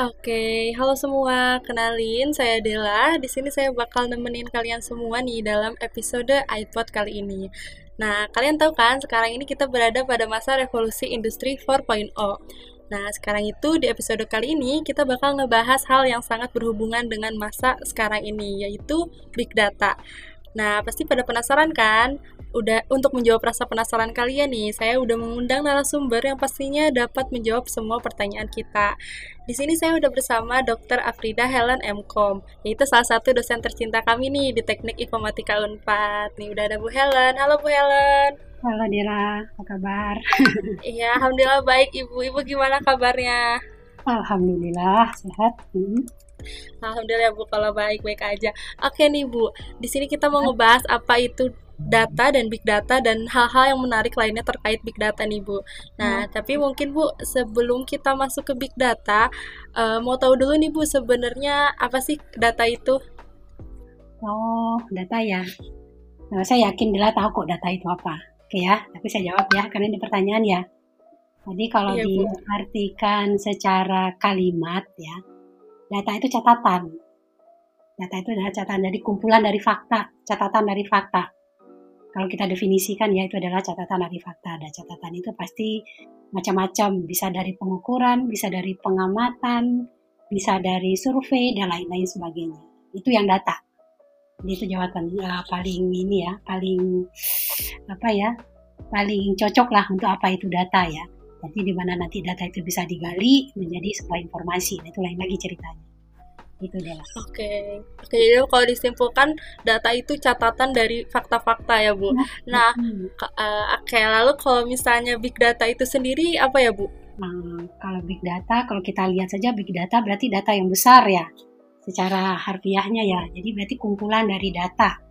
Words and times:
Oke, 0.00 0.72
halo 0.80 0.96
semua. 0.96 1.60
Kenalin, 1.60 2.32
saya 2.32 2.56
Dela. 2.64 3.20
Di 3.20 3.28
sini 3.28 3.52
saya 3.52 3.68
bakal 3.68 4.08
nemenin 4.08 4.48
kalian 4.48 4.80
semua 4.80 5.20
nih 5.20 5.44
dalam 5.44 5.76
episode 5.76 6.32
iPod 6.48 6.88
kali 6.88 7.20
ini. 7.20 7.52
Nah, 8.00 8.24
kalian 8.32 8.56
tahu 8.56 8.72
kan, 8.72 8.96
sekarang 8.96 9.36
ini 9.36 9.44
kita 9.44 9.68
berada 9.68 10.00
pada 10.08 10.24
masa 10.24 10.56
revolusi 10.56 11.04
industri 11.12 11.60
4.0. 11.60 12.16
Nah, 12.88 13.12
sekarang 13.12 13.44
itu 13.44 13.76
di 13.76 13.92
episode 13.92 14.24
kali 14.24 14.56
ini 14.56 14.80
kita 14.80 15.04
bakal 15.04 15.36
ngebahas 15.36 15.84
hal 15.84 16.08
yang 16.08 16.24
sangat 16.24 16.48
berhubungan 16.56 17.04
dengan 17.04 17.36
masa 17.36 17.76
sekarang 17.84 18.24
ini, 18.24 18.64
yaitu 18.64 19.04
big 19.36 19.52
data. 19.52 20.00
Nah, 20.50 20.82
pasti 20.82 21.06
pada 21.06 21.22
penasaran 21.22 21.70
kan? 21.70 22.18
Udah 22.50 22.82
untuk 22.90 23.14
menjawab 23.14 23.46
rasa 23.46 23.62
penasaran 23.62 24.10
kalian 24.10 24.50
nih, 24.50 24.74
saya 24.74 24.98
udah 24.98 25.14
mengundang 25.14 25.62
narasumber 25.62 26.18
yang 26.18 26.34
pastinya 26.34 26.90
dapat 26.90 27.30
menjawab 27.30 27.70
semua 27.70 28.02
pertanyaan 28.02 28.50
kita. 28.50 28.98
Di 29.46 29.54
sini 29.54 29.78
saya 29.78 29.94
udah 29.94 30.10
bersama 30.10 30.58
Dr. 30.66 30.98
Afrida 30.98 31.46
Helen 31.46 31.78
Mkom, 31.78 32.42
yaitu 32.66 32.82
salah 32.90 33.06
satu 33.06 33.30
dosen 33.30 33.62
tercinta 33.62 34.02
kami 34.02 34.34
nih 34.34 34.50
di 34.50 34.62
Teknik 34.66 34.98
Informatika 34.98 35.62
Unpad. 35.62 36.34
Nih 36.42 36.50
udah 36.50 36.64
ada 36.66 36.76
Bu 36.82 36.90
Helen. 36.90 37.38
Halo 37.38 37.54
Bu 37.62 37.70
Helen. 37.70 38.34
Halo 38.60 38.84
Dira, 38.90 39.46
apa 39.46 39.62
kabar? 39.62 40.14
Iya, 40.84 41.16
alhamdulillah 41.22 41.62
baik 41.62 41.94
Ibu. 41.94 42.34
Ibu 42.34 42.38
gimana 42.42 42.82
kabarnya? 42.82 43.62
Alhamdulillah 44.04 45.14
sehat. 45.14 45.54
Hmm. 45.70 46.02
Alhamdulillah 46.82 47.32
Bu 47.36 47.44
kalau 47.48 47.70
baik-baik 47.72 48.20
aja. 48.24 48.50
Oke 48.82 49.06
nih 49.06 49.24
Bu, 49.28 49.52
di 49.78 49.88
sini 49.88 50.06
kita 50.10 50.28
mau 50.32 50.44
ngebahas 50.44 50.84
apa 50.88 51.20
itu 51.20 51.52
data 51.80 52.28
dan 52.28 52.52
big 52.52 52.60
data 52.60 53.00
dan 53.00 53.24
hal-hal 53.24 53.72
yang 53.72 53.80
menarik 53.80 54.12
lainnya 54.12 54.44
terkait 54.44 54.84
big 54.84 54.96
data 55.00 55.24
nih 55.24 55.40
Bu. 55.40 55.64
Nah, 55.96 56.28
hmm. 56.28 56.32
tapi 56.36 56.60
mungkin 56.60 56.92
Bu 56.92 57.08
sebelum 57.24 57.88
kita 57.88 58.12
masuk 58.12 58.52
ke 58.52 58.54
big 58.68 58.74
data, 58.76 59.32
uh, 59.72 59.96
mau 60.04 60.20
tahu 60.20 60.36
dulu 60.36 60.52
nih 60.60 60.68
Bu 60.68 60.84
sebenarnya 60.84 61.72
apa 61.80 62.04
sih 62.04 62.20
data 62.36 62.68
itu? 62.68 63.00
Oh, 64.20 64.76
data 64.92 65.16
ya. 65.24 65.40
Nah, 66.30 66.44
saya 66.44 66.68
yakin 66.68 66.92
Dila 66.92 67.10
tahu 67.16 67.42
kok 67.42 67.48
data 67.48 67.68
itu 67.72 67.88
apa. 67.88 68.20
Oke 68.44 68.66
ya, 68.66 68.82
tapi 68.82 69.06
saya 69.08 69.32
jawab 69.32 69.46
ya 69.54 69.64
karena 69.70 69.86
ini 69.88 69.98
pertanyaan 70.02 70.44
ya. 70.44 70.60
Jadi 71.40 71.64
kalau 71.72 71.96
iya, 71.96 72.04
diartikan 72.04 73.40
secara 73.40 74.12
kalimat 74.20 74.84
ya, 75.00 75.16
data 75.90 76.10
itu 76.14 76.26
catatan. 76.30 76.82
Data 77.98 78.16
itu 78.16 78.30
adalah 78.32 78.54
catatan 78.54 78.80
dari 78.86 78.98
kumpulan 79.02 79.42
dari 79.42 79.58
fakta, 79.58 80.08
catatan 80.22 80.64
dari 80.70 80.86
fakta. 80.86 81.22
Kalau 82.10 82.26
kita 82.26 82.46
definisikan 82.46 83.10
ya 83.10 83.26
itu 83.26 83.36
adalah 83.36 83.60
catatan 83.60 84.06
dari 84.06 84.18
fakta. 84.22 84.56
Dan 84.56 84.70
catatan 84.70 85.12
itu 85.18 85.30
pasti 85.34 85.82
macam-macam, 86.30 87.04
bisa 87.04 87.26
dari 87.28 87.52
pengukuran, 87.58 88.30
bisa 88.30 88.46
dari 88.48 88.78
pengamatan, 88.78 89.84
bisa 90.30 90.62
dari 90.62 90.94
survei 90.94 91.52
dan 91.58 91.68
lain-lain 91.68 92.06
sebagainya. 92.06 92.60
Itu 92.94 93.10
yang 93.10 93.26
data. 93.26 93.58
Jadi 94.40 94.52
itu 94.56 94.64
jawaban 94.72 95.12
uh, 95.20 95.44
paling 95.52 95.92
ini 95.92 96.24
ya, 96.24 96.32
paling 96.48 97.04
apa 97.92 98.08
ya, 98.08 98.32
paling 98.88 99.36
cocok 99.36 99.68
lah 99.68 99.84
untuk 99.92 100.08
apa 100.08 100.32
itu 100.32 100.48
data 100.48 100.88
ya. 100.88 101.04
Jadi 101.40 101.60
di 101.64 101.72
mana 101.72 101.96
nanti 101.96 102.20
data 102.20 102.44
itu 102.44 102.60
bisa 102.60 102.84
digali 102.84 103.48
menjadi 103.56 103.90
sebuah 104.02 104.20
informasi. 104.28 104.84
Nah, 104.84 104.88
itu 104.92 105.00
lain 105.00 105.18
lagi 105.18 105.36
ceritanya. 105.40 105.84
Itu 106.60 106.76
adalah. 106.76 107.06
Oke. 107.24 107.32
Okay. 107.32 107.64
Oke, 108.04 108.16
jadi 108.20 108.44
kalau 108.44 108.64
disimpulkan 108.68 109.28
data 109.64 109.90
itu 109.96 110.12
catatan 110.20 110.76
dari 110.76 111.08
fakta-fakta 111.08 111.80
ya, 111.80 111.92
Bu. 111.96 112.12
Nah, 112.12 112.28
nah 112.44 112.70
hmm. 112.76 113.16
uh, 113.16 113.80
oke, 113.80 113.88
okay, 113.88 114.04
lalu 114.04 114.32
kalau 114.36 114.62
misalnya 114.68 115.16
big 115.16 115.32
data 115.40 115.64
itu 115.64 115.88
sendiri 115.88 116.36
apa 116.36 116.60
ya, 116.60 116.70
Bu? 116.76 116.92
Nah, 117.16 117.64
kalau 117.80 118.00
big 118.04 118.20
data, 118.20 118.68
kalau 118.68 118.84
kita 118.84 119.08
lihat 119.08 119.32
saja 119.32 119.56
big 119.56 119.72
data 119.72 120.04
berarti 120.04 120.28
data 120.28 120.52
yang 120.52 120.68
besar 120.68 121.08
ya. 121.08 121.24
Secara 121.80 122.36
harfiahnya 122.36 123.08
ya. 123.08 123.20
Jadi 123.32 123.48
berarti 123.56 123.74
kumpulan 123.80 124.28
dari 124.28 124.52
data 124.52 125.09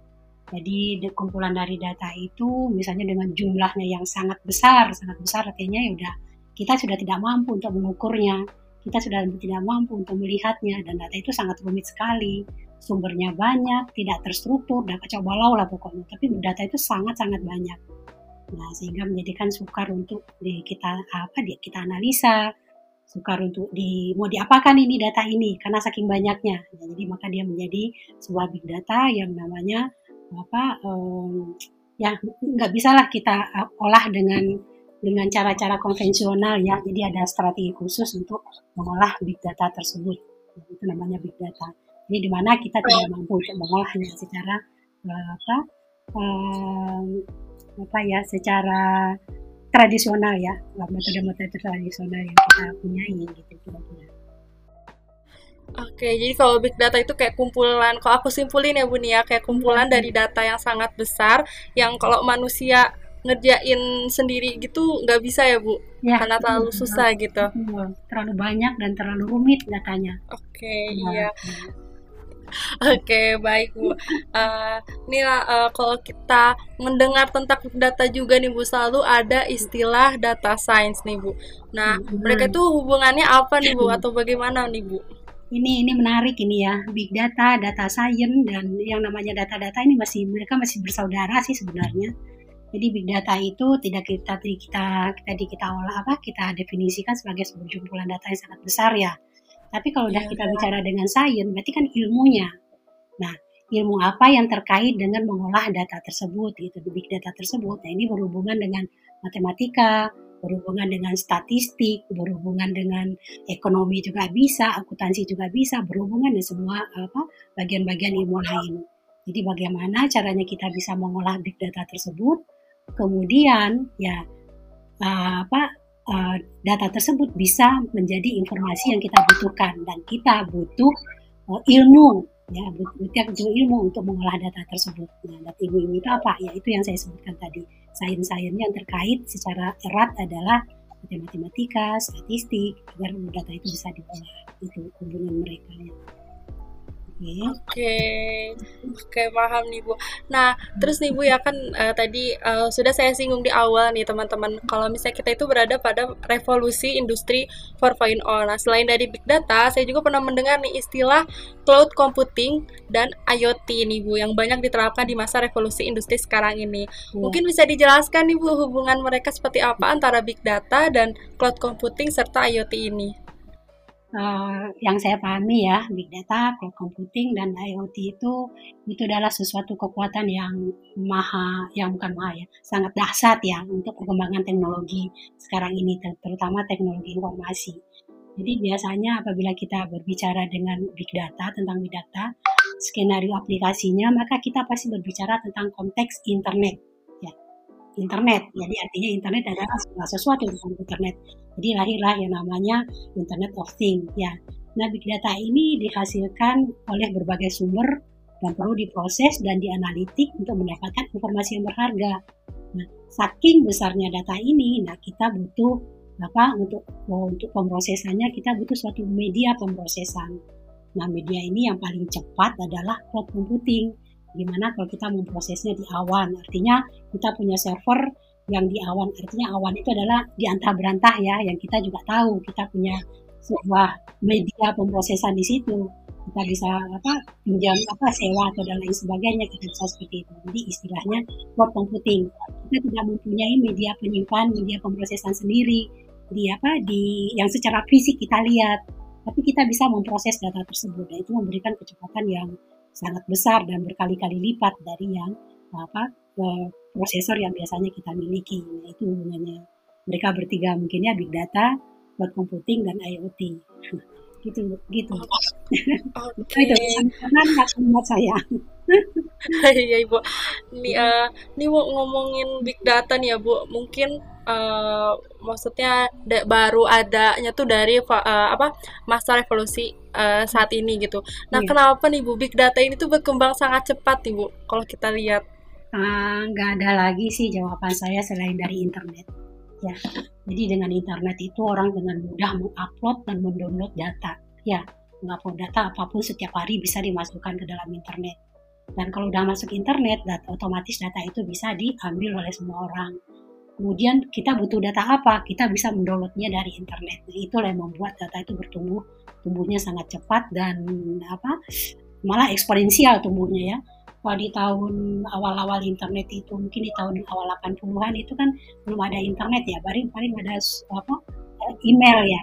jadi 0.49 1.09
kumpulan 1.13 1.53
dari 1.53 1.77
data 1.77 2.09
itu 2.17 2.73
misalnya 2.73 3.13
dengan 3.13 3.29
jumlahnya 3.33 3.85
yang 3.85 4.03
sangat 4.05 4.41
besar, 4.41 4.89
sangat 4.97 5.17
besar 5.21 5.45
artinya 5.45 5.79
ya 5.79 5.91
udah 5.93 6.13
kita 6.59 6.75
sudah 6.75 6.99
tidak 6.99 7.23
mampu 7.23 7.55
untuk 7.55 7.71
mengukurnya, 7.71 8.43
kita 8.83 8.99
sudah 8.99 9.23
tidak 9.39 9.61
mampu 9.63 9.95
untuk 9.95 10.19
melihatnya 10.19 10.83
dan 10.83 10.99
data 10.99 11.15
itu 11.15 11.31
sangat 11.31 11.55
rumit 11.63 11.87
sekali. 11.87 12.43
Sumbernya 12.79 13.35
banyak, 13.35 13.91
tidak 13.91 14.23
terstruktur, 14.23 14.87
dan 14.87 14.99
kacau 15.03 15.19
balau 15.19 15.55
lah 15.55 15.67
pokoknya. 15.67 16.03
Tapi 16.07 16.31
data 16.39 16.63
itu 16.63 16.79
sangat-sangat 16.79 17.43
banyak. 17.43 17.79
Nah, 18.55 18.69
sehingga 18.75 19.03
menjadikan 19.03 19.51
sukar 19.51 19.91
untuk 19.91 20.25
di 20.39 20.63
kita 20.63 20.99
apa 21.11 21.39
dia 21.43 21.59
kita 21.59 21.83
analisa, 21.83 22.55
sukar 23.05 23.39
untuk 23.43 23.69
di 23.75 24.15
mau 24.15 24.25
diapakan 24.31 24.75
ini 24.79 24.95
data 24.95 25.27
ini 25.27 25.59
karena 25.59 25.79
saking 25.83 26.07
banyaknya. 26.07 26.59
Nah, 26.59 26.85
jadi 26.91 27.03
maka 27.07 27.25
dia 27.29 27.43
menjadi 27.45 27.83
sebuah 28.19 28.47
big 28.49 28.65
data 28.65 29.11
yang 29.11 29.31
namanya 29.35 29.91
apa 30.33 30.77
um, 30.85 31.57
ya 31.97 32.15
nggak 32.21 32.71
bisa 32.71 32.93
lah 32.93 33.09
kita 33.09 33.35
uh, 33.55 33.67
olah 33.81 34.05
dengan 34.13 34.43
dengan 34.99 35.27
cara-cara 35.31 35.79
konvensional 35.79 36.59
ya. 36.59 36.79
Jadi 36.83 36.99
ada 37.07 37.23
strategi 37.23 37.71
khusus 37.71 38.19
untuk 38.19 38.43
mengolah 38.75 39.15
big 39.23 39.39
data 39.39 39.71
tersebut. 39.71 40.17
Itu 40.67 40.83
namanya 40.85 41.17
big 41.23 41.35
data. 41.39 41.71
Jadi 42.09 42.17
di 42.25 42.29
mana 42.29 42.57
kita 42.59 42.83
tidak 42.83 43.07
mampu 43.13 43.39
untuk 43.39 43.55
mengolahnya 43.55 44.11
secara 44.11 44.55
uh, 45.07 45.27
apa 45.35 45.57
um, 46.17 47.05
apa 47.79 47.99
ya 48.03 48.19
secara 48.27 49.15
tradisional 49.71 50.35
ya. 50.35 50.53
Metode-metode 50.75 51.57
tradisional 51.57 52.21
yang 52.21 52.37
kita 52.37 52.63
punyai 52.83 53.13
gitu 53.33 53.53
kira-kira 53.63 54.18
Oke, 55.77 56.09
jadi 56.17 56.33
kalau 56.33 56.57
big 56.57 56.73
data 56.75 56.97
itu 56.97 57.13
kayak 57.13 57.37
kumpulan, 57.37 57.97
kalau 58.01 58.17
aku 58.17 58.33
simpulin 58.33 58.79
ya 58.79 58.85
Bun 58.89 59.05
ya, 59.05 59.21
kayak 59.21 59.45
kumpulan 59.45 59.85
hmm. 59.85 59.93
dari 59.93 60.09
data 60.09 60.41
yang 60.41 60.57
sangat 60.57 60.89
besar, 60.97 61.45
yang 61.77 61.95
kalau 62.01 62.25
manusia 62.25 62.93
ngerjain 63.19 64.07
sendiri 64.07 64.55
gitu 64.63 65.03
nggak 65.03 65.19
bisa 65.19 65.43
ya 65.43 65.59
Bu, 65.59 65.75
ya, 65.99 66.23
karena 66.23 66.39
terlalu 66.39 66.71
susah 66.71 67.11
gitu. 67.19 67.45
Terlalu 68.07 68.33
banyak 68.33 68.73
dan 68.79 68.91
terlalu 68.95 69.23
rumit 69.27 69.61
datanya. 69.67 70.17
Oke, 70.31 70.95
ya. 70.95 71.29
iya. 71.29 71.29
Oke, 72.81 73.37
baik 73.37 73.77
Bu. 73.77 73.93
Uh, 74.33 74.77
nih 75.09 75.23
uh, 75.25 75.69
kalau 75.73 75.97
kita 76.01 76.57
mendengar 76.81 77.29
tentang 77.29 77.61
data 77.73 78.09
juga 78.09 78.37
nih 78.41 78.49
Bu, 78.49 78.65
selalu 78.65 79.05
ada 79.05 79.45
istilah 79.45 80.17
data 80.17 80.57
science 80.57 81.05
nih 81.05 81.17
Bu. 81.21 81.37
Nah, 81.73 81.97
hmm. 81.97 82.25
mereka 82.25 82.49
itu 82.49 82.61
hubungannya 82.61 83.25
apa 83.25 83.61
nih 83.61 83.77
Bu 83.77 83.89
atau 83.95 84.09
bagaimana 84.09 84.65
nih 84.67 84.83
Bu? 84.85 84.99
Ini 85.49 85.81
ini 85.81 85.91
menarik 85.97 86.37
ini 86.37 86.65
ya. 86.65 86.85
Big 86.93 87.09
data 87.09 87.57
data 87.57 87.89
science 87.89 88.45
dan 88.45 88.69
yang 88.85 89.01
namanya 89.01 89.45
data-data 89.45 89.81
ini 89.81 89.97
masih 89.97 90.29
mereka 90.29 90.53
masih 90.55 90.81
bersaudara 90.85 91.41
sih 91.41 91.57
sebenarnya. 91.57 92.13
Jadi 92.69 92.85
big 92.93 93.09
data 93.09 93.33
itu 93.41 93.67
tidak 93.81 94.05
kita 94.05 94.37
kita 94.37 94.85
kita 95.17 95.31
di 95.33 95.45
kita 95.49 95.65
olah 95.65 96.05
apa 96.05 96.21
kita 96.21 96.53
definisikan 96.53 97.17
sebagai 97.17 97.49
sebuah 97.49 97.65
jumlah 97.65 98.05
data 98.05 98.25
yang 98.29 98.41
sangat 98.45 98.59
besar 98.61 98.91
ya. 98.93 99.13
Tapi 99.69 99.89
kalau 99.93 100.09
udah 100.09 100.21
ya, 100.25 100.29
kita 100.29 100.43
bicara 100.49 100.81
dengan 100.85 101.09
sains 101.09 101.49
berarti 101.49 101.71
kan 101.73 101.85
ilmunya. 101.89 102.49
Nah 103.17 103.33
ilmu 103.73 104.01
apa 104.01 104.29
yang 104.29 104.45
terkait 104.49 104.97
dengan 105.01 105.25
mengolah 105.25 105.65
data 105.73 105.97
tersebut 106.05 106.61
itu 106.61 106.77
big 106.93 107.09
data 107.09 107.33
tersebut? 107.33 107.81
Nah 107.81 107.89
ini 107.89 108.05
berhubungan 108.05 108.57
dengan 108.57 108.85
matematika 109.25 110.13
berhubungan 110.39 110.87
dengan 110.89 111.13
statistik, 111.15 112.07
berhubungan 112.11 112.71
dengan 112.71 113.13
ekonomi 113.47 113.99
juga 114.03 114.27
bisa, 114.31 114.73
akuntansi 114.79 115.27
juga 115.27 115.47
bisa, 115.51 115.83
berhubungan 115.85 116.33
dengan 116.35 116.47
semua 116.47 116.77
apa 116.83 117.21
bagian-bagian 117.59 118.15
ilmu 118.15 118.39
lain. 118.41 118.83
Jadi 119.29 119.39
bagaimana 119.45 120.09
caranya 120.09 120.41
kita 120.47 120.71
bisa 120.73 120.97
mengolah 120.97 121.37
big 121.43 121.59
data 121.61 121.85
tersebut, 121.85 122.41
kemudian 122.97 123.87
ya 124.01 124.25
apa 124.99 125.61
uh, 126.09 126.35
data 126.65 126.87
tersebut 126.91 127.31
bisa 127.37 127.79
menjadi 127.95 128.41
informasi 128.41 128.97
yang 128.97 129.01
kita 129.01 129.19
butuhkan 129.29 129.73
dan 129.85 129.99
kita 130.09 130.43
butuh 130.49 130.93
uh, 131.53 131.61
ilmu 131.63 132.25
ya 132.49 132.65
butuh 132.73 133.49
ilmu 133.53 133.89
untuk 133.89 134.03
mengolah 134.05 134.37
data 134.41 134.61
tersebut. 134.69 135.09
Nah, 135.29 135.39
data 135.45 135.63
ilmu 135.63 135.97
itu 135.97 136.09
apa? 136.09 136.33
Ya 136.41 136.51
itu 136.53 136.67
yang 136.69 136.83
saya 136.85 136.97
sebutkan 136.97 137.37
tadi 137.37 137.61
sains-sains 137.93 138.55
yang 138.57 138.73
terkait 138.73 139.19
secara 139.29 139.73
erat 139.85 140.09
adalah 140.17 140.65
matematika, 141.09 141.97
statistik, 141.97 142.75
agar 142.93 143.15
data 143.31 143.51
itu 143.55 143.67
bisa 143.71 143.89
diolah. 143.95 144.35
Itu 144.59 144.81
hubungan 144.99 145.41
mereka 145.41 145.71
ya. 145.79 145.93
Oke, 147.19 147.51
okay. 147.51 148.55
oke 148.87 149.11
okay, 149.11 149.27
paham 149.35 149.67
nih 149.67 149.83
Bu. 149.83 149.91
Nah, 150.31 150.55
terus 150.79 151.03
nih 151.03 151.11
Bu 151.11 151.27
ya 151.27 151.35
kan 151.43 151.51
uh, 151.75 151.91
tadi 151.91 152.31
uh, 152.39 152.71
sudah 152.71 152.95
saya 152.95 153.11
singgung 153.11 153.43
di 153.43 153.51
awal 153.51 153.91
nih 153.91 154.07
teman-teman, 154.07 154.55
kalau 154.71 154.87
misalnya 154.87 155.19
kita 155.19 155.35
itu 155.35 155.43
berada 155.43 155.75
pada 155.83 156.15
revolusi 156.31 156.95
industri 156.95 157.51
4.0. 157.83 158.23
Nah, 158.23 158.55
selain 158.55 158.87
dari 158.87 159.11
big 159.11 159.19
data, 159.27 159.67
saya 159.67 159.83
juga 159.83 159.99
pernah 159.99 160.23
mendengar 160.23 160.63
nih 160.63 160.79
istilah 160.79 161.27
cloud 161.67 161.91
computing 161.91 162.63
dan 162.87 163.11
IoT 163.27 163.67
nih 163.67 163.99
Bu 163.99 164.15
yang 164.15 164.31
banyak 164.31 164.63
diterapkan 164.63 165.03
di 165.03 165.19
masa 165.19 165.43
revolusi 165.43 165.91
industri 165.91 166.15
sekarang 166.15 166.55
ini. 166.55 166.87
Hmm. 166.87 167.27
Mungkin 167.27 167.43
bisa 167.43 167.67
dijelaskan 167.67 168.31
nih 168.31 168.39
Bu 168.39 168.55
hubungan 168.55 169.03
mereka 169.03 169.27
seperti 169.35 169.59
apa 169.59 169.91
antara 169.91 170.23
big 170.23 170.39
data 170.39 170.87
dan 170.87 171.19
cloud 171.35 171.59
computing 171.59 172.07
serta 172.07 172.47
IoT 172.47 172.73
ini? 172.79 173.28
Uh, 174.15 174.69
yang 174.81 174.97
saya 174.97 175.17
pahami 175.21 175.69
ya, 175.69 175.85
big 175.93 176.09
data, 176.09 176.57
cloud 176.57 176.73
computing 176.73 177.37
dan 177.37 177.53
IoT 177.53 178.17
itu 178.17 178.33
itu 178.89 179.01
adalah 179.05 179.29
sesuatu 179.29 179.77
kekuatan 179.77 180.25
yang 180.25 180.53
maha, 180.97 181.69
yang 181.77 181.93
bukan 181.93 182.11
maha 182.17 182.41
ya, 182.41 182.45
sangat 182.65 182.91
dahsyat 182.97 183.39
ya 183.45 183.61
untuk 183.69 183.93
perkembangan 183.97 184.41
teknologi 184.45 185.09
sekarang 185.37 185.77
ini, 185.77 186.01
terutama 186.01 186.65
teknologi 186.65 187.13
informasi. 187.17 187.73
Jadi 188.39 188.51
biasanya 188.63 189.19
apabila 189.19 189.51
kita 189.51 189.91
berbicara 189.91 190.47
dengan 190.47 190.79
big 190.95 191.11
data 191.11 191.51
tentang 191.51 191.83
big 191.83 191.91
data, 191.91 192.31
skenario 192.79 193.35
aplikasinya, 193.35 194.15
maka 194.15 194.39
kita 194.39 194.63
pasti 194.63 194.87
berbicara 194.87 195.43
tentang 195.43 195.75
konteks 195.75 196.23
internet 196.23 196.88
internet. 197.97 198.41
Jadi 198.53 198.75
artinya 198.77 199.09
internet 199.15 199.43
adalah 199.49 199.77
segala 199.81 200.07
sesuatu 200.09 200.43
tentang 200.45 200.73
internet. 200.77 201.15
Jadi 201.59 201.69
lahirlah 201.75 202.15
yang 202.21 202.33
namanya 202.35 202.77
Internet 203.17 203.51
of 203.57 203.69
Things 203.75 204.07
ya. 204.15 204.31
Nah, 204.77 204.87
big 204.93 205.03
data 205.03 205.33
ini 205.35 205.81
dihasilkan 205.81 206.69
oleh 206.87 207.07
berbagai 207.11 207.51
sumber 207.51 207.99
dan 208.39 208.55
perlu 208.55 208.77
diproses 208.77 209.41
dan 209.43 209.59
dianalitik 209.59 210.31
untuk 210.39 210.55
mendapatkan 210.55 211.05
informasi 211.11 211.59
yang 211.59 211.65
berharga. 211.67 212.13
Nah, 212.77 212.87
saking 213.11 213.67
besarnya 213.67 214.07
data 214.13 214.37
ini, 214.39 214.85
nah 214.85 214.95
kita 215.01 215.33
butuh 215.35 215.99
apa 216.19 216.51
untuk 216.59 216.83
untuk 217.07 217.49
pemrosesannya 217.55 218.27
kita 218.35 218.51
butuh 218.59 218.77
suatu 218.77 219.03
media 219.07 219.55
pemrosesan. 219.59 220.39
Nah, 220.95 221.07
media 221.11 221.39
ini 221.43 221.67
yang 221.67 221.77
paling 221.79 222.07
cepat 222.07 222.55
adalah 222.59 222.97
cloud 223.11 223.27
computing 223.35 223.91
Gimana 224.35 224.73
kalau 224.75 224.87
kita 224.89 225.07
memprosesnya 225.09 225.73
di 225.73 225.85
awan? 225.93 226.33
Artinya 226.35 226.83
kita 227.13 227.33
punya 227.37 227.57
server 227.57 228.09
yang 228.49 228.65
di 228.69 228.77
awan. 228.85 229.09
Artinya 229.13 229.53
awan 229.55 229.73
itu 229.77 229.89
adalah 229.93 230.25
di 230.37 230.45
antah 230.49 230.73
berantah 230.73 231.15
ya, 231.21 231.35
yang 231.45 231.57
kita 231.57 231.77
juga 231.81 231.99
tahu 232.05 232.41
kita 232.45 232.65
punya 232.73 232.95
sebuah 233.39 234.19
media 234.25 234.73
pemrosesan 234.75 235.33
di 235.37 235.45
situ. 235.45 235.89
Kita 236.29 236.45
bisa 236.45 236.69
apa 236.69 237.13
pinjam 237.41 237.73
apa 237.73 238.07
sewa 238.13 238.53
atau 238.53 238.61
dan 238.61 238.77
lain 238.77 238.93
sebagainya 238.93 239.49
kita 239.49 239.65
bisa 239.65 239.85
seperti 239.89 240.21
itu. 240.21 240.33
Jadi 240.45 240.59
istilahnya 240.69 241.19
cloud 241.57 241.71
computing. 241.73 242.29
Kita 242.69 242.77
tidak 242.85 243.03
mempunyai 243.09 243.55
media 243.65 243.97
penyimpan, 243.97 244.53
media 244.53 244.77
pemrosesan 244.77 245.33
sendiri 245.33 245.89
di 246.29 246.43
apa 246.53 246.77
di 246.85 247.33
yang 247.33 247.49
secara 247.49 247.81
fisik 247.89 248.21
kita 248.21 248.37
lihat 248.45 248.85
tapi 249.25 249.39
kita 249.45 249.61
bisa 249.67 249.85
memproses 249.89 250.41
data 250.41 250.61
tersebut 250.65 251.05
dan 251.05 251.17
itu 251.21 251.31
memberikan 251.35 251.73
kecepatan 251.77 252.25
yang 252.29 252.47
sangat 252.99 253.23
besar 253.31 253.63
dan 253.63 253.87
berkali-kali 253.87 254.35
lipat 254.43 254.75
dari 254.83 255.15
yang 255.15 255.31
apa 255.71 256.11
prosesor 256.91 257.39
yang 257.39 257.55
biasanya 257.55 257.91
kita 257.95 258.11
miliki. 258.11 258.59
Nah, 258.59 258.91
itu 258.91 259.07
hubungannya 259.07 259.63
mereka 260.07 260.35
bertiga 260.35 260.75
mungkin 260.75 261.07
ya 261.07 261.13
big 261.15 261.31
data, 261.31 261.79
cloud 262.19 262.31
computing 262.35 262.83
dan 262.83 262.99
IoT. 262.99 263.41
gitu 264.43 264.79
gitu. 264.89 265.15
Okay. 266.39 266.65
itu 266.65 266.75
karena 267.19 267.41
kalimat 267.55 268.05
saya. 268.07 268.37
Iya 269.69 270.01
ibu. 270.01 270.17
Nih, 270.73 270.97
uh, 270.97 271.29
nih 271.53 271.67
bu 271.69 271.79
ngomongin 271.79 272.65
big 272.65 272.81
data 272.81 273.15
nih 273.15 273.31
ya 273.31 273.37
bu. 273.37 273.69
Mungkin 273.69 274.19
uh, 274.49 275.13
maksudnya 275.45 276.09
baru 276.25 276.89
adanya 276.89 277.53
tuh 277.53 277.69
dari 277.69 278.01
uh, 278.01 278.49
apa 278.51 278.73
masa 279.05 279.37
revolusi 279.39 279.93
uh, 280.17 280.43
saat 280.49 280.73
ini 280.73 280.97
gitu. 281.05 281.21
Nah, 281.53 281.61
yeah. 281.61 281.69
kenapa 281.69 282.09
nih 282.09 282.25
Bu 282.25 282.35
big 282.35 282.57
data 282.57 282.81
ini 282.81 282.97
tuh 282.97 283.07
berkembang 283.07 283.53
sangat 283.55 283.93
cepat 283.93 284.25
nih 284.25 284.33
Bu 284.35 284.49
kalau 284.65 284.83
kita 284.83 285.13
lihat? 285.13 285.45
Nggak 286.49 286.69
uh, 286.69 286.75
ada 286.77 286.89
lagi 287.07 287.33
sih 287.33 287.49
jawaban 287.49 287.93
saya 287.93 288.21
selain 288.25 288.57
dari 288.57 288.85
internet. 288.85 289.38
Ya, 289.79 289.95
jadi 290.43 290.75
dengan 290.75 290.91
internet 290.91 291.39
itu 291.39 291.61
orang 291.63 291.95
dengan 291.95 292.19
mudah 292.19 292.51
mengupload 292.59 293.17
dan 293.23 293.37
mendownload 293.39 293.93
data. 293.95 294.35
Ya, 294.67 294.83
mengupload 295.23 295.55
data 295.55 295.87
apa 295.91 296.03
pun 296.11 296.19
setiap 296.19 296.51
hari 296.51 296.83
bisa 296.83 296.99
dimasukkan 296.99 297.55
ke 297.55 297.65
dalam 297.67 297.87
internet. 297.91 298.35
Dan 298.91 299.13
kalau 299.13 299.29
udah 299.31 299.45
masuk 299.47 299.71
internet, 299.71 300.19
data, 300.27 300.43
otomatis 300.49 300.99
data 300.99 301.21
itu 301.23 301.45
bisa 301.45 301.77
diambil 301.77 302.41
oleh 302.41 302.51
semua 302.51 302.89
orang 302.89 303.15
Kemudian 303.79 304.27
kita 304.27 304.59
butuh 304.59 304.83
data 304.83 305.07
apa? 305.07 305.39
Kita 305.47 305.71
bisa 305.71 305.95
mendownloadnya 305.95 306.51
dari 306.51 306.75
internet. 306.75 307.23
Itulah 307.31 307.71
yang 307.71 307.79
membuat 307.79 308.19
data 308.19 308.43
itu 308.43 308.51
bertumbuh, 308.51 308.99
tumbuhnya 309.39 309.79
sangat 309.79 310.19
cepat 310.19 310.51
dan 310.51 310.83
apa? 311.23 311.63
Malah 312.27 312.51
eksponensial 312.51 313.23
tumbuhnya 313.23 313.61
ya. 313.71 313.77
Kalau 314.19 314.35
di 314.35 314.51
tahun 314.51 315.23
awal-awal 315.31 315.79
internet 315.79 316.27
itu 316.27 316.51
mungkin 316.51 316.81
di 316.83 316.91
tahun 316.99 317.23
awal 317.31 317.55
80-an 317.63 318.13
itu 318.19 318.35
kan 318.35 318.51
belum 318.83 318.99
ada 318.99 319.15
internet 319.15 319.63
ya, 319.63 319.79
paling 319.79 320.11
paling 320.11 320.35
ada 320.43 320.59
apa? 320.91 321.15
email 321.85 322.19
ya. 322.27 322.41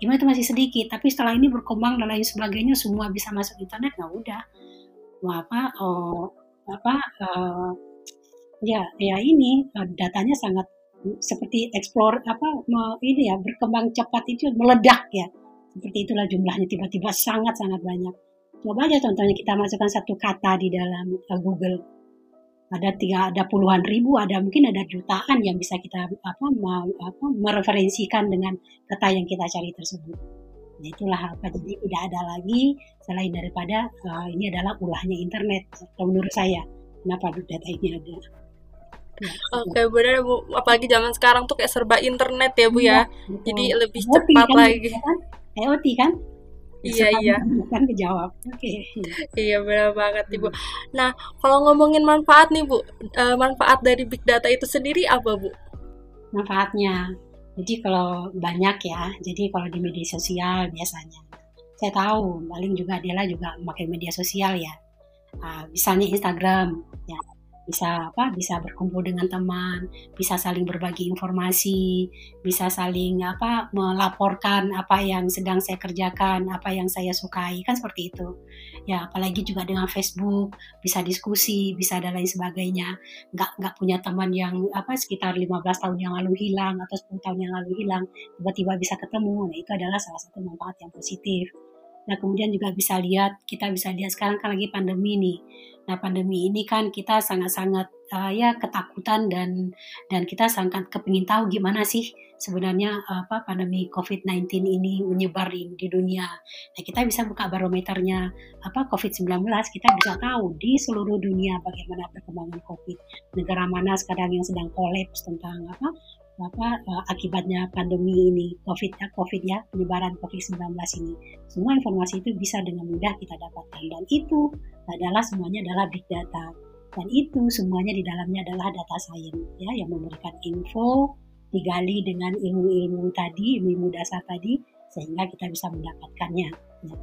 Email 0.00 0.16
itu 0.20 0.26
masih 0.28 0.44
sedikit, 0.44 0.86
tapi 0.96 1.12
setelah 1.12 1.36
ini 1.36 1.48
berkembang 1.52 2.00
dan 2.00 2.08
lain 2.08 2.24
sebagainya 2.24 2.72
semua 2.76 3.08
bisa 3.12 3.32
masuk 3.36 3.56
internet, 3.60 3.92
nah 4.00 4.08
udah. 4.08 4.42
Apa 5.24 5.72
oh, 5.80 6.28
apa 6.68 6.94
uh, 7.24 7.72
ya 8.64 8.80
ya 8.96 9.16
ini 9.20 9.68
eh, 9.68 9.86
datanya 9.96 10.32
sangat 10.36 10.68
seperti 11.20 11.68
explore 11.76 12.24
apa 12.24 12.64
ini 13.04 13.28
ya 13.28 13.36
berkembang 13.36 13.92
cepat 13.92 14.24
itu 14.32 14.48
meledak 14.56 15.04
ya 15.12 15.28
seperti 15.76 16.08
itulah 16.08 16.24
jumlahnya 16.24 16.64
tiba-tiba 16.64 17.12
sangat 17.12 17.60
sangat 17.60 17.80
banyak 17.84 18.14
coba 18.64 18.88
aja 18.88 18.96
contohnya 19.04 19.36
kita 19.36 19.52
masukkan 19.52 19.90
satu 19.92 20.16
kata 20.16 20.56
di 20.56 20.72
dalam 20.72 21.12
uh, 21.12 21.40
Google. 21.44 21.84
Ada 22.72 22.96
tiga 22.96 23.28
ada 23.28 23.44
puluhan 23.46 23.84
ribu 23.84 24.16
ada 24.16 24.40
mungkin 24.40 24.66
ada 24.72 24.82
jutaan 24.88 25.44
yang 25.44 25.60
bisa 25.60 25.76
kita 25.78 26.08
apa, 26.08 26.46
ma, 26.58 26.82
apa 26.82 27.26
mereferensikan 27.36 28.26
dengan 28.32 28.56
kata 28.88 29.12
yang 29.12 29.28
kita 29.28 29.44
cari 29.44 29.70
tersebut. 29.76 30.16
Nah 30.80 30.88
itulah 30.88 31.20
apa. 31.36 31.52
Jadi 31.52 31.76
tidak 31.84 32.00
ada 32.10 32.20
lagi 32.34 32.74
selain 33.04 33.30
daripada 33.30 33.92
uh, 34.08 34.26
ini 34.32 34.48
adalah 34.48 34.74
ulahnya 34.80 35.16
internet 35.20 35.68
menurut 36.00 36.32
saya. 36.32 36.64
Kenapa 37.04 37.36
data 37.36 37.68
ini 37.68 38.00
ada? 38.00 38.16
Oke 39.54 39.70
okay, 39.70 39.84
benar 39.86 40.26
bu, 40.26 40.42
apalagi 40.58 40.90
zaman 40.90 41.14
sekarang 41.14 41.46
tuh 41.46 41.54
kayak 41.54 41.70
serba 41.70 42.02
internet 42.02 42.58
ya 42.58 42.66
bu 42.66 42.82
ya, 42.82 43.06
ya 43.06 43.38
jadi 43.46 43.64
lebih 43.86 44.02
cepat 44.02 44.50
kan, 44.50 44.56
lagi. 44.58 44.90
Kan? 44.90 45.16
IoT 45.54 45.86
kan? 45.94 46.10
Iya 46.84 47.08
iya. 47.24 47.36
Kan 47.72 47.88
kejawab. 47.88 48.30
Oke. 48.44 48.60
Okay. 48.60 48.76
iya 49.40 49.64
benar 49.64 49.96
banget 49.96 50.28
ibu. 50.36 50.52
Nah 50.92 51.16
kalau 51.40 51.64
ngomongin 51.64 52.04
manfaat 52.04 52.52
nih 52.52 52.62
bu, 52.68 52.84
uh, 53.16 53.36
manfaat 53.40 53.80
dari 53.80 54.04
big 54.04 54.20
data 54.28 54.46
itu 54.52 54.68
sendiri 54.68 55.08
apa 55.08 55.34
bu? 55.40 55.48
Manfaatnya, 56.34 57.14
jadi 57.54 57.74
kalau 57.78 58.34
banyak 58.34 58.76
ya, 58.82 59.14
jadi 59.22 59.54
kalau 59.54 59.70
di 59.70 59.78
media 59.78 60.02
sosial 60.02 60.66
biasanya, 60.74 61.22
saya 61.78 61.94
tahu 61.94 62.42
paling 62.50 62.74
juga 62.74 62.98
Adela 62.98 63.22
juga 63.22 63.54
memakai 63.62 63.86
media 63.86 64.10
sosial 64.10 64.58
ya. 64.58 64.74
Uh, 65.38 65.62
misalnya 65.70 66.10
Instagram, 66.10 66.82
ya 67.06 67.18
bisa 67.64 68.12
apa 68.12 68.32
bisa 68.36 68.60
berkumpul 68.60 69.00
dengan 69.00 69.24
teman 69.26 69.88
bisa 70.12 70.36
saling 70.36 70.68
berbagi 70.68 71.08
informasi 71.08 72.08
bisa 72.44 72.68
saling 72.68 73.24
apa 73.24 73.72
melaporkan 73.72 74.68
apa 74.76 75.00
yang 75.00 75.26
sedang 75.32 75.58
saya 75.64 75.80
kerjakan 75.80 76.48
apa 76.52 76.68
yang 76.70 76.86
saya 76.86 77.10
sukai 77.10 77.64
kan 77.64 77.74
seperti 77.74 78.12
itu. 78.12 78.36
Ya 78.84 79.08
apalagi 79.08 79.40
juga 79.42 79.64
dengan 79.64 79.88
Facebook 79.88 80.54
bisa 80.84 81.00
diskusi 81.00 81.72
bisa 81.72 81.98
dan 81.98 82.14
lain 82.14 82.28
sebagainya. 82.28 83.00
Nggak 83.32 83.50
nggak 83.60 83.74
punya 83.80 83.96
teman 84.04 84.30
yang 84.30 84.54
apa 84.76 84.92
sekitar 84.94 85.34
15 85.34 85.48
tahun 85.82 85.98
yang 85.98 86.12
lalu 86.20 86.32
hilang 86.36 86.76
atau 86.84 86.96
10 87.16 87.24
tahun 87.24 87.38
yang 87.40 87.52
lalu 87.56 87.70
hilang 87.80 88.04
tiba-tiba 88.38 88.76
bisa 88.76 88.94
ketemu. 89.00 89.48
Nah 89.48 89.56
itu 89.56 89.70
adalah 89.72 89.98
salah 89.98 90.20
satu 90.20 90.38
manfaat 90.44 90.76
yang 90.84 90.92
positif 90.92 91.48
Nah 92.04 92.16
kemudian 92.20 92.52
juga 92.52 92.72
bisa 92.76 93.00
lihat, 93.00 93.40
kita 93.48 93.72
bisa 93.72 93.92
lihat 93.92 94.12
sekarang 94.12 94.36
kan 94.40 94.52
lagi 94.52 94.68
pandemi 94.68 95.16
nih. 95.16 95.38
Nah 95.84 96.00
pandemi 96.00 96.48
ini 96.48 96.64
kan 96.64 96.88
kita 96.88 97.20
sangat-sangat 97.20 97.88
uh, 98.12 98.32
ya 98.32 98.56
ketakutan 98.56 99.28
dan 99.28 99.72
dan 100.08 100.24
kita 100.24 100.48
sangat 100.48 100.88
kepingin 100.88 101.28
tahu 101.28 101.48
gimana 101.52 101.84
sih 101.84 102.12
sebenarnya 102.40 103.04
apa 103.08 103.46
pandemi 103.48 103.88
COVID-19 103.88 104.48
ini 104.64 105.00
menyebar 105.00 105.48
di, 105.48 105.72
di 105.76 105.86
dunia. 105.88 106.24
Nah 106.72 106.82
kita 106.84 107.04
bisa 107.08 107.24
buka 107.24 107.48
barometernya 107.48 108.32
apa 108.64 108.88
COVID-19, 108.92 109.48
kita 109.48 109.88
bisa 109.96 110.12
tahu 110.20 110.56
di 110.60 110.76
seluruh 110.76 111.16
dunia 111.20 111.56
bagaimana 111.64 112.04
perkembangan 112.12 112.60
COVID. 112.64 112.98
Negara 113.40 113.64
mana 113.64 113.96
sekarang 113.96 114.32
yang 114.32 114.44
sedang 114.44 114.68
kolaps 114.76 115.24
tentang 115.24 115.68
apa 115.72 115.88
apa 116.34 116.82
uh, 116.82 117.04
akibatnya 117.14 117.70
pandemi 117.70 118.26
ini 118.26 118.58
COVID 118.66 118.98
ya 118.98 119.06
COVID 119.14 119.42
ya 119.46 119.58
penyebaran 119.70 120.18
COVID-19 120.18 120.58
ini. 120.98 121.14
Semua 121.46 121.78
informasi 121.78 122.18
itu 122.18 122.34
bisa 122.34 122.58
dengan 122.66 122.90
mudah 122.90 123.14
kita 123.22 123.38
dapatkan. 123.38 123.82
Dan 123.86 124.02
itu 124.10 124.50
adalah 124.90 125.22
semuanya 125.22 125.62
adalah 125.62 125.86
big 125.94 126.02
data. 126.10 126.50
Dan 126.94 127.06
itu 127.10 127.46
semuanya 127.50 127.94
di 127.94 128.02
dalamnya 128.02 128.42
adalah 128.50 128.70
data 128.70 128.96
science 128.98 129.38
ya 129.62 129.70
yang 129.78 129.90
memberikan 129.90 130.34
info 130.42 131.14
digali 131.54 132.02
dengan 132.02 132.34
ilmu-ilmu 132.34 133.14
tadi 133.14 133.62
ilmu-ilmu 133.62 133.94
dasar 133.94 134.18
tadi 134.26 134.58
sehingga 134.90 135.26
kita 135.30 135.46
bisa 135.50 135.70
mendapatkannya 135.70 136.50
ya, 136.86 136.96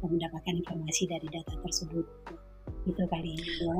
mendapatkan 0.00 0.54
informasi 0.64 1.08
dari 1.08 1.28
data 1.28 1.52
tersebut 1.60 2.04
itu 2.88 3.04
kali 3.06 3.36
ya. 3.36 3.72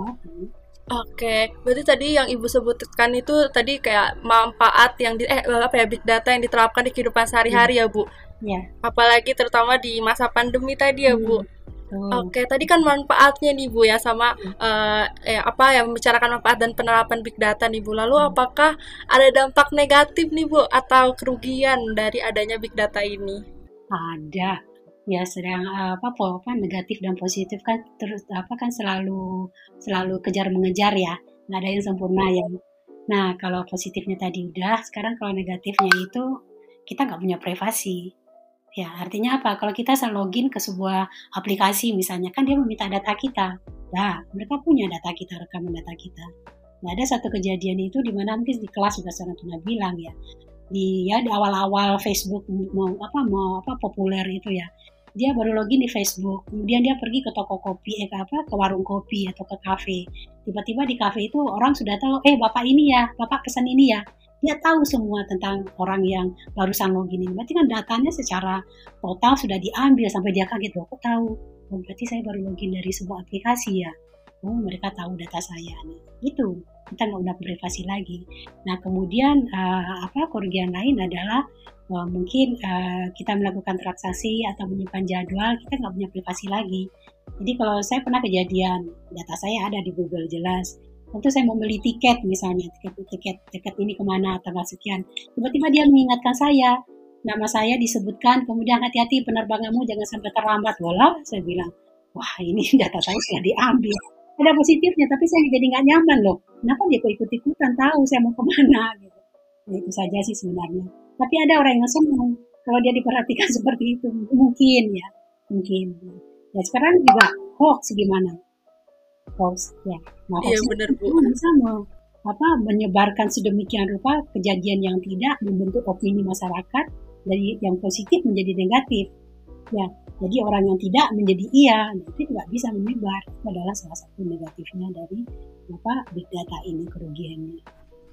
Oke, 0.88 1.52
berarti 1.64 1.84
tadi 1.84 2.06
yang 2.16 2.32
ibu 2.32 2.48
sebutkan 2.48 3.12
itu 3.12 3.32
tadi 3.52 3.76
kayak 3.76 4.24
manfaat 4.24 4.96
yang 4.96 5.20
di 5.20 5.28
eh 5.28 5.44
apa 5.44 5.84
ya 5.84 5.84
big 5.84 6.00
data 6.00 6.32
yang 6.32 6.40
diterapkan 6.40 6.80
di 6.80 6.92
kehidupan 6.96 7.28
sehari-hari 7.28 7.76
ya 7.76 7.88
bu. 7.88 8.08
Ya. 8.38 8.70
Apalagi 8.82 9.34
terutama 9.34 9.78
di 9.78 9.98
masa 9.98 10.30
pandemi 10.30 10.78
tadi 10.78 11.10
ya, 11.10 11.18
Bu. 11.18 11.42
Hmm, 11.88 12.28
Oke, 12.28 12.44
tadi 12.44 12.68
kan 12.68 12.84
manfaatnya 12.84 13.56
nih 13.56 13.72
Bu 13.72 13.80
ya 13.88 13.96
sama 13.96 14.36
eh, 14.60 15.04
eh, 15.24 15.40
apa 15.40 15.72
ya 15.72 15.88
membicarakan 15.88 16.36
manfaat 16.38 16.60
dan 16.60 16.76
penerapan 16.76 17.24
big 17.24 17.34
data 17.40 17.64
nih 17.66 17.80
Bu. 17.80 17.96
Lalu 17.96 18.28
apakah 18.28 18.76
ada 19.08 19.28
dampak 19.32 19.72
negatif 19.72 20.28
nih 20.28 20.44
Bu 20.44 20.68
atau 20.68 21.16
kerugian 21.16 21.96
dari 21.96 22.20
adanya 22.20 22.60
big 22.60 22.76
data 22.76 23.00
ini? 23.00 23.40
Ada. 23.88 24.67
Ya, 25.08 25.24
sedang 25.24 25.64
apa 25.64 26.12
po- 26.12 26.44
apa 26.44 26.52
negatif 26.52 27.00
dan 27.00 27.16
positif 27.16 27.64
kan 27.64 27.80
terus 27.96 28.28
apa 28.28 28.52
kan 28.60 28.68
selalu 28.68 29.48
selalu 29.80 30.20
kejar 30.20 30.52
mengejar 30.52 30.92
ya. 30.92 31.16
Nggak 31.48 31.60
ada 31.64 31.68
yang 31.72 31.84
sempurna 31.84 32.26
ya. 32.28 32.44
Nah, 33.08 33.32
kalau 33.40 33.64
positifnya 33.64 34.20
tadi 34.20 34.52
udah, 34.52 34.84
sekarang 34.84 35.16
kalau 35.16 35.32
negatifnya 35.32 35.88
itu 35.96 36.24
kita 36.84 37.08
nggak 37.08 37.20
punya 37.24 37.36
privasi. 37.40 38.12
Ya, 38.76 38.92
artinya 39.00 39.40
apa? 39.40 39.56
Kalau 39.56 39.72
kita 39.72 39.96
login 40.12 40.52
ke 40.52 40.60
sebuah 40.60 41.08
aplikasi 41.40 41.96
misalnya, 41.96 42.28
kan 42.28 42.44
dia 42.44 42.60
meminta 42.60 42.84
data 42.84 43.16
kita. 43.16 43.56
Nah, 43.96 44.20
mereka 44.36 44.60
punya 44.60 44.84
data 44.92 45.08
kita, 45.16 45.40
rekaman 45.40 45.72
data 45.72 45.96
kita. 45.96 46.26
Nah, 46.84 46.92
ada 46.92 47.04
satu 47.08 47.32
kejadian 47.32 47.80
itu 47.80 47.98
di 48.04 48.12
mana 48.12 48.36
mungkin 48.36 48.60
di 48.60 48.68
kelas 48.68 49.00
juga 49.00 49.10
saya 49.10 49.32
pernah 49.34 49.58
bilang 49.64 49.96
ya. 49.96 50.12
Di 50.68 51.08
ya 51.08 51.24
di 51.24 51.32
awal-awal 51.32 51.96
Facebook 51.96 52.44
mau 52.76 52.92
apa 53.00 53.24
mau 53.24 53.64
apa 53.64 53.72
populer 53.80 54.22
itu 54.28 54.52
ya. 54.52 54.68
Dia 55.16 55.32
baru 55.32 55.56
login 55.56 55.84
di 55.84 55.88
Facebook, 55.88 56.48
kemudian 56.50 56.84
dia 56.84 56.94
pergi 57.00 57.24
ke 57.24 57.30
toko 57.32 57.60
kopi, 57.62 58.04
eh 58.04 58.08
ke 58.08 58.16
apa 58.16 58.44
ke 58.44 58.54
warung 58.56 58.84
kopi 58.84 59.28
atau 59.28 59.44
ke 59.48 59.56
kafe. 59.64 59.98
Tiba-tiba 60.44 60.84
di 60.88 60.96
kafe 60.96 61.28
itu 61.28 61.38
orang 61.40 61.72
sudah 61.72 61.96
tahu, 61.96 62.20
eh 62.28 62.36
bapak 62.36 62.64
ini 62.64 62.92
ya, 62.92 63.08
bapak 63.16 63.44
pesan 63.46 63.64
ini 63.68 63.94
ya 63.94 64.00
dia 64.38 64.54
tahu 64.62 64.86
semua 64.86 65.26
tentang 65.26 65.66
orang 65.82 66.02
yang 66.06 66.26
barusan 66.54 66.94
login 66.94 67.26
ini. 67.26 67.34
Berarti 67.34 67.52
kan 67.58 67.66
datanya 67.66 68.10
secara 68.14 68.62
total 69.02 69.34
sudah 69.34 69.58
diambil 69.58 70.06
sampai 70.06 70.30
dia 70.30 70.46
kaget 70.46 70.78
loh, 70.78 70.86
kok 70.86 71.02
tahu? 71.02 71.28
Oh, 71.68 71.78
berarti 71.82 72.04
saya 72.06 72.22
baru 72.22 72.48
login 72.48 72.72
dari 72.72 72.90
sebuah 72.94 73.26
aplikasi 73.26 73.82
ya. 73.82 73.90
Oh, 74.46 74.54
mereka 74.54 74.94
tahu 74.94 75.18
data 75.18 75.42
saya. 75.42 75.74
Nah, 75.82 75.98
itu 76.22 76.62
kita 76.90 77.02
nggak 77.08 77.20
udah 77.24 77.36
privasi 77.36 77.82
lagi. 77.84 78.24
Nah, 78.64 78.76
kemudian 78.80 79.48
uh, 79.52 80.08
apa 80.08 80.28
kerugian 80.32 80.72
lain 80.72 80.96
adalah 80.98 81.44
uh, 81.92 82.06
mungkin 82.08 82.56
uh, 82.64 83.12
kita 83.12 83.36
melakukan 83.36 83.76
transaksi 83.80 84.44
atau 84.48 84.68
menyimpan 84.68 85.04
jadwal, 85.04 85.52
kita 85.64 85.74
nggak 85.80 85.94
punya 85.94 86.08
privasi 86.12 86.46
lagi. 86.48 86.82
Jadi 87.38 87.52
kalau 87.60 87.78
saya 87.84 88.00
pernah 88.02 88.20
kejadian, 88.24 88.88
data 89.12 89.34
saya 89.36 89.68
ada 89.68 89.78
di 89.84 89.92
Google 89.92 90.26
jelas, 90.26 90.80
tentu 91.08 91.28
saya 91.32 91.44
mau 91.48 91.56
beli 91.56 91.80
tiket 91.80 92.20
misalnya 92.24 92.68
tiket 92.80 92.92
tiket 93.08 93.36
tiket 93.48 93.74
ini 93.80 93.96
ke 93.96 94.04
mana 94.04 94.36
tanggal 94.44 94.60
sekian 94.68 95.00
tiba-tiba 95.32 95.66
dia 95.72 95.84
mengingatkan 95.88 96.36
saya. 96.36 96.80
Nama 97.18 97.46
saya 97.50 97.74
disebutkan 97.82 98.46
kemudian 98.46 98.78
hati-hati 98.78 99.26
penerbanganmu 99.26 99.82
jangan 99.90 100.06
sampai 100.06 100.30
terlambat. 100.30 100.78
Walau 100.78 101.18
saya 101.26 101.42
bilang 101.42 101.68
wah 102.14 102.32
ini 102.40 102.62
data 102.80 102.98
saya 103.02 103.18
sudah 103.18 103.42
diambil. 103.42 103.98
Ada 104.38 104.54
positifnya 104.54 105.06
tapi 105.10 105.24
saya 105.26 105.42
jadi 105.50 105.66
nggak 105.66 105.84
nyaman 105.84 106.18
loh 106.22 106.38
kenapa 106.60 106.82
dia 106.90 106.98
kok 107.00 107.12
ikut 107.12 107.30
ikutan? 107.30 107.70
Tahu 107.74 108.00
saya 108.06 108.20
mau 108.22 108.32
ke 108.34 108.42
mana 108.42 108.84
gitu. 109.02 109.18
Nah, 109.68 109.76
itu 109.76 109.90
saja 109.92 110.18
sih 110.24 110.36
sebenarnya. 110.36 110.84
Tapi 111.18 111.34
ada 111.44 111.54
orang 111.60 111.74
yang 111.76 111.90
senang 111.90 112.30
kalau 112.64 112.78
dia 112.84 112.92
diperhatikan 112.94 113.48
seperti 113.56 113.84
itu. 113.98 114.08
Mungkin 114.30 114.84
ya. 114.94 115.08
Mungkin. 115.48 115.86
Ya 116.56 116.62
sekarang 116.64 117.00
juga 117.04 117.26
hoax 117.60 117.92
gimana? 117.92 118.32
Hoax 119.36 119.72
ya. 119.84 119.98
Nah 120.32 120.40
Iya 120.42 120.56
hoax 120.58 120.68
bener 120.72 120.88
itu 120.92 121.04
Bu. 121.08 121.20
bisa 121.28 121.48
me- 121.60 121.86
apa 122.18 122.48
menyebarkan 122.60 123.30
sedemikian 123.30 123.88
rupa 123.88 124.20
kejadian 124.36 124.84
yang 124.84 124.96
tidak 125.00 125.38
membentuk 125.40 125.80
opini 125.86 126.20
masyarakat 126.20 126.84
dari 127.24 127.56
yang 127.64 127.78
positif 127.80 128.20
menjadi 128.26 128.52
negatif 128.58 129.06
ya 129.70 129.86
jadi 130.18 130.36
orang 130.42 130.64
yang 130.66 130.78
tidak 130.78 131.06
menjadi 131.14 131.44
iya 131.52 131.78
itu 131.94 132.20
nggak 132.26 132.48
bisa 132.50 132.68
menyebar 132.74 133.20
itu 133.24 133.46
adalah 133.46 133.74
salah 133.74 133.98
satu 133.98 134.20
negatifnya 134.20 134.88
dari 134.90 135.20
apa 135.68 135.94
big 136.10 136.26
data 136.26 136.56
ini 136.64 136.84
kerugiannya 136.88 137.60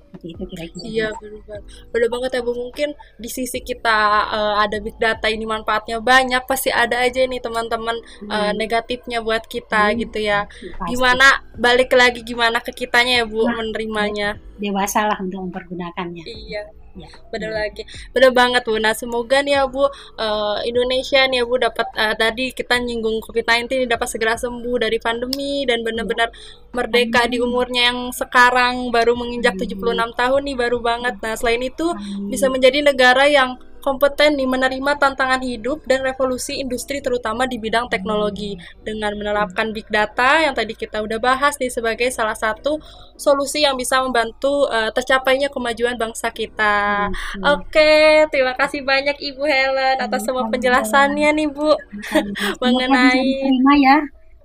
seperti 0.05 0.31
itu 0.31 0.43
kira-kira 0.47 0.83
Iya 0.87 1.07
bener 1.19 1.43
banget. 1.43 1.63
Bener 1.91 2.07
banget 2.07 2.31
ya 2.31 2.39
Bu. 2.39 2.51
Mungkin 2.55 2.89
di 3.19 3.27
sisi 3.27 3.59
kita 3.59 3.99
eh, 4.31 4.55
ada 4.63 4.77
big 4.79 4.95
data 4.95 5.27
ini 5.27 5.43
manfaatnya 5.43 5.99
banyak, 5.99 6.39
pasti 6.47 6.71
ada 6.71 7.03
aja 7.03 7.19
nih 7.19 7.43
teman-teman 7.43 7.99
Hmm. 8.23 8.55
negatifnya 8.55 9.19
buat 9.19 9.43
kita 9.43 9.91
Hmm. 9.91 9.99
gitu 9.99 10.23
ya. 10.23 10.47
Pasti. 10.47 10.87
Gimana 10.87 11.27
balik 11.53 11.91
lagi 11.91 12.23
gimana 12.23 12.63
ke 12.63 12.71
kitanya 12.71 13.23
ya 13.23 13.25
Bu 13.27 13.43
Nah, 13.43 13.59
menerimanya. 13.59 14.39
dewasa 14.55 15.03
lah 15.03 15.19
untuk 15.19 15.51
mempergunakannya 15.51 16.23
Iya. 16.23 16.63
Ya 16.95 17.09
Bener 17.31 17.51
Hmm. 17.51 17.59
lagi, 17.59 17.83
bener 18.15 18.31
banget 18.31 18.63
Bu. 18.63 18.79
Nah 18.79 18.95
semoga 18.95 19.43
nih 19.43 19.59
ya 19.59 19.63
Bu 19.67 19.85
eh, 20.19 20.57
Indonesia 20.69 21.21
nih 21.27 21.43
ya 21.43 21.45
Bu 21.45 21.55
dapat 21.59 21.87
eh, 21.95 22.15
tadi 22.15 22.45
kita 22.55 22.79
nyinggung 22.79 23.19
COVID-19 23.23 23.83
ini 23.83 23.85
dapat 23.87 24.07
segera 24.07 24.33
sembuh 24.39 24.75
dari 24.79 24.97
pandemi 25.03 25.67
dan 25.67 25.83
benar-benar 25.83 26.31
merdeka 26.71 27.27
di 27.27 27.37
Amin. 27.39 27.47
umurnya 27.51 27.81
yang 27.91 27.99
sekarang 28.15 28.89
baru 28.95 29.13
menginjak 29.19 29.55
Amin. 29.59 29.67
76 29.67 30.11
tahun 30.15 30.41
nih 30.47 30.55
baru 30.57 30.77
banget. 30.79 31.15
Nah 31.19 31.33
selain 31.35 31.61
itu 31.63 31.87
Amin. 31.91 32.31
bisa 32.31 32.47
menjadi 32.47 32.79
negara 32.83 33.27
yang 33.27 33.59
kompeten 33.85 34.33
nih 34.33 34.49
menerima 34.49 34.97
tantangan 34.97 35.45
hidup 35.45 35.85
dan 35.85 36.01
revolusi 36.01 36.57
industri 36.57 37.05
terutama 37.05 37.45
di 37.45 37.61
bidang 37.61 37.85
teknologi 37.85 38.57
dengan 38.81 39.13
menerapkan 39.13 39.69
big 39.69 39.85
data 39.93 40.41
yang 40.41 40.57
tadi 40.57 40.73
kita 40.73 41.05
udah 41.05 41.21
bahas 41.21 41.53
nih 41.61 41.69
sebagai 41.69 42.09
salah 42.09 42.33
satu 42.33 42.81
solusi 43.13 43.61
yang 43.61 43.77
bisa 43.77 44.01
membantu 44.01 44.65
eh, 44.73 44.89
tercapainya 44.89 45.53
kemajuan 45.53 45.93
bangsa 46.01 46.33
kita. 46.33 47.13
Hmm. 47.13 47.61
Oke, 47.61 48.25
terima 48.33 48.57
kasih 48.57 48.81
banyak 48.81 49.21
Ibu 49.21 49.43
Helen 49.45 50.01
atas 50.01 50.25
semua 50.25 50.49
Sama-sama. 50.49 50.53
penjelasannya 50.57 51.29
nih 51.37 51.47
Bu. 51.53 51.69
Mengenai- 52.57 53.53
ya 53.85 53.97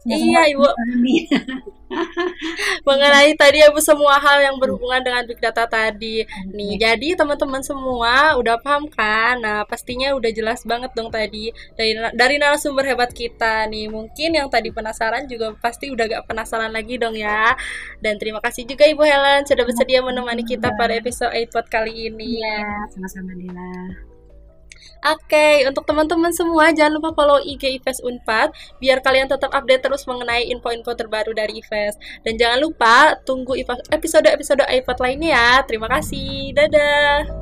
Iya, 0.05 0.41
Ibu. 0.53 0.69
Mengenai 2.89 3.35
tadi 3.35 3.63
ya 3.63 3.69
Bu 3.75 3.83
semua 3.83 4.17
hal 4.23 4.41
yang 4.45 4.57
berhubungan 4.57 5.03
dengan 5.03 5.23
big 5.27 5.41
data 5.43 5.67
tadi. 5.67 6.25
Nih, 6.51 6.79
jadi 6.79 7.19
teman-teman 7.19 7.63
semua 7.63 8.39
udah 8.39 8.57
paham 8.63 8.87
kan? 8.91 9.43
Nah, 9.43 9.67
pastinya 9.67 10.15
udah 10.15 10.31
jelas 10.31 10.63
banget 10.63 10.91
dong 10.95 11.11
tadi 11.11 11.51
dari 11.75 11.97
dari 12.15 12.35
narasumber 12.39 12.87
hebat 12.87 13.11
kita 13.11 13.67
nih. 13.69 13.91
Mungkin 13.91 14.31
yang 14.39 14.49
tadi 14.49 14.71
penasaran 14.71 15.27
juga 15.27 15.55
pasti 15.59 15.91
udah 15.91 16.05
gak 16.07 16.25
penasaran 16.31 16.71
lagi 16.71 16.97
dong 16.97 17.19
ya. 17.19 17.55
Dan 17.99 18.17
terima 18.17 18.39
kasih 18.43 18.67
juga 18.67 18.87
Ibu 18.87 19.03
Helen 19.03 19.47
sudah 19.47 19.65
bersedia 19.67 20.01
menemani 20.01 20.43
kita 20.47 20.73
pada 20.79 20.95
episode 20.97 21.35
iPod 21.35 21.67
kali 21.69 22.11
ini. 22.11 22.41
Iya, 22.41 22.89
sama-sama 22.95 23.35
Dila. 23.35 24.10
Oke, 25.01 25.65
untuk 25.65 25.85
teman-teman 25.89 26.31
semua 26.31 26.71
jangan 26.77 27.01
lupa 27.01 27.17
follow 27.17 27.41
IG 27.41 27.81
IFES 27.81 28.05
Unpad 28.05 28.53
biar 28.77 29.01
kalian 29.01 29.29
tetap 29.31 29.49
update 29.53 29.81
terus 29.81 30.05
mengenai 30.05 30.49
info-info 30.53 30.93
terbaru 30.93 31.33
dari 31.33 31.61
IFES. 31.65 32.23
Dan 32.27 32.37
jangan 32.37 32.59
lupa 32.61 33.17
tunggu 33.25 33.57
episode-episode 33.89 34.67
iPod 34.69 34.99
lainnya 35.01 35.31
ya. 35.33 35.51
Terima 35.65 35.89
kasih. 35.89 36.53
Dadah. 36.53 37.40